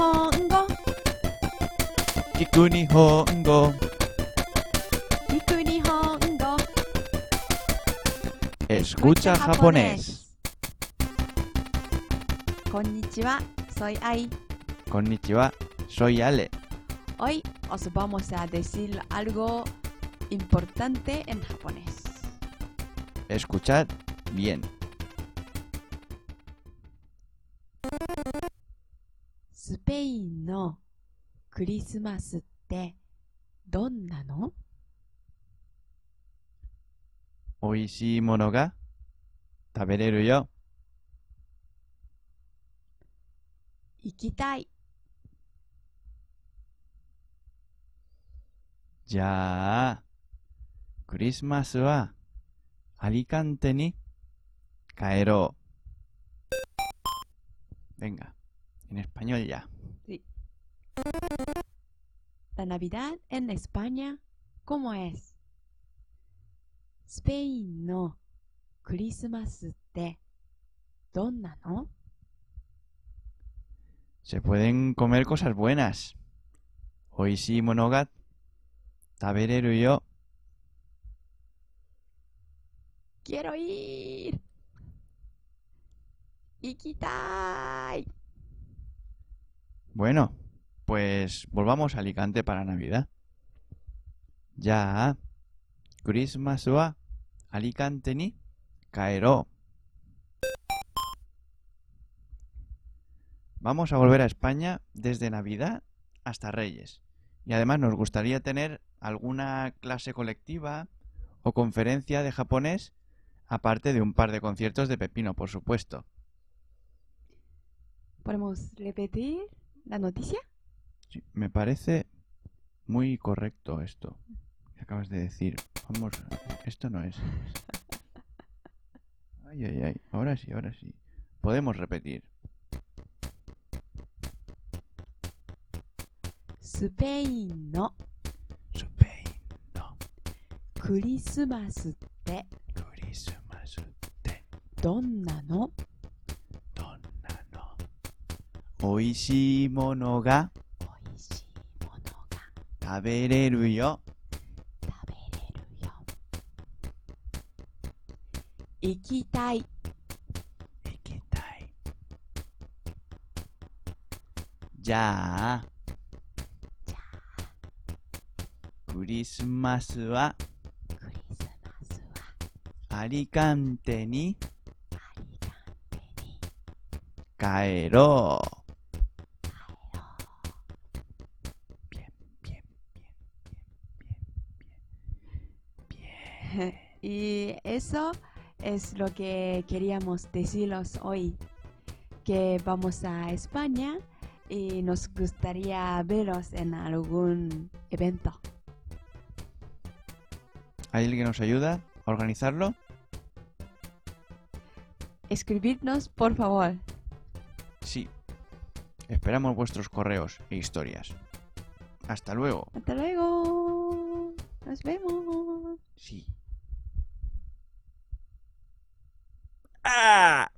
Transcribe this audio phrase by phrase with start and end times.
[0.00, 0.66] Hongo.
[2.38, 3.74] Kikuni Hongo.
[5.28, 6.56] Kikuni Hongo.
[8.68, 10.34] Escucha japonés.
[12.70, 13.40] Konnichiwa,
[13.76, 14.30] soy Ai.
[14.90, 15.52] Konnichiwa,
[15.88, 16.50] soy Ale.
[17.18, 19.64] Hoy os vamos a decir algo
[20.30, 22.04] importante en japonés.
[23.28, 23.86] Escuchad
[24.32, 24.62] bien.
[29.70, 30.78] スペインの
[31.48, 32.96] クリスマスって
[33.68, 34.52] どんなの？
[37.62, 38.74] 美味しいものが
[39.72, 40.48] 食べれるよ。
[44.02, 44.68] 行きたい。
[49.06, 50.02] じゃあ
[51.06, 52.12] クリスマスは
[52.98, 53.94] アリカンテに
[54.98, 55.54] 帰ろ
[58.00, 58.02] う。
[58.04, 58.32] Venga,
[58.90, 59.68] en español ya.
[60.06, 60.24] Sí.
[62.56, 64.18] La Navidad en España,
[64.64, 65.34] ¿cómo es?
[67.06, 68.18] Spain no
[68.82, 70.20] Christmas te
[71.12, 71.88] donna no?
[74.22, 76.16] Se pueden comer cosas buenas.
[77.10, 78.10] Hoy sí, Monogat,
[79.18, 80.02] Taberero y yo.
[83.24, 84.40] ¡Quiero ir!
[86.60, 88.06] ¡Ikitai!
[89.92, 90.32] Bueno,
[90.84, 93.08] pues volvamos a Alicante para Navidad.
[94.56, 95.16] Ya,
[96.04, 96.96] Christmas wa
[97.50, 98.36] Alicante ni
[98.92, 99.48] kaero.
[103.58, 105.82] Vamos a volver a España desde Navidad
[106.22, 107.02] hasta Reyes.
[107.44, 110.88] Y además nos gustaría tener alguna clase colectiva
[111.42, 112.92] o conferencia de japonés,
[113.48, 116.04] aparte de un par de conciertos de Pepino, por supuesto.
[118.22, 119.40] ¿Podemos repetir
[119.84, 120.38] la noticia?
[121.08, 122.06] Sí, me parece
[122.86, 124.18] muy correcto esto
[124.74, 125.56] que acabas de decir.
[125.88, 126.12] Vamos,
[126.64, 127.16] esto no es.
[129.44, 130.00] Ay, ay, ay.
[130.12, 130.94] Ahora sí, ahora sí.
[131.40, 132.22] Podemos repetir.
[136.60, 137.96] Spain no.
[138.72, 139.24] Spain
[139.74, 139.96] no.
[140.74, 141.88] Christmas
[142.22, 142.46] te.
[142.74, 143.74] Christmas
[144.22, 144.44] te.
[144.80, 145.72] Donna no.
[148.82, 151.98] 美味しいものが美味しいもの
[152.30, 154.00] が食べれるよ。
[154.82, 155.92] 食べれるよ。
[158.80, 159.58] 行きたい。
[159.58, 159.64] 行
[161.04, 161.68] きたい。
[164.80, 165.64] じゃあ、
[168.86, 170.34] クリスマスは
[170.88, 172.00] クリスマス
[172.90, 174.38] はアリカンテに
[174.92, 178.59] アリカンテに帰ろう。
[187.02, 188.12] Y eso
[188.62, 191.34] es lo que queríamos deciros hoy,
[192.24, 193.96] que vamos a España
[194.50, 198.38] y nos gustaría veros en algún evento.
[200.92, 202.74] ¿Hay alguien que nos ayuda a organizarlo?
[205.30, 206.74] Escribidnos, por favor.
[207.80, 208.08] Sí.
[209.08, 211.14] Esperamos vuestros correos e historias.
[212.08, 212.66] Hasta luego.
[212.74, 214.34] Hasta luego.
[214.66, 215.78] Nos vemos.
[215.94, 216.26] Sí.
[219.84, 220.49] ¡Ah!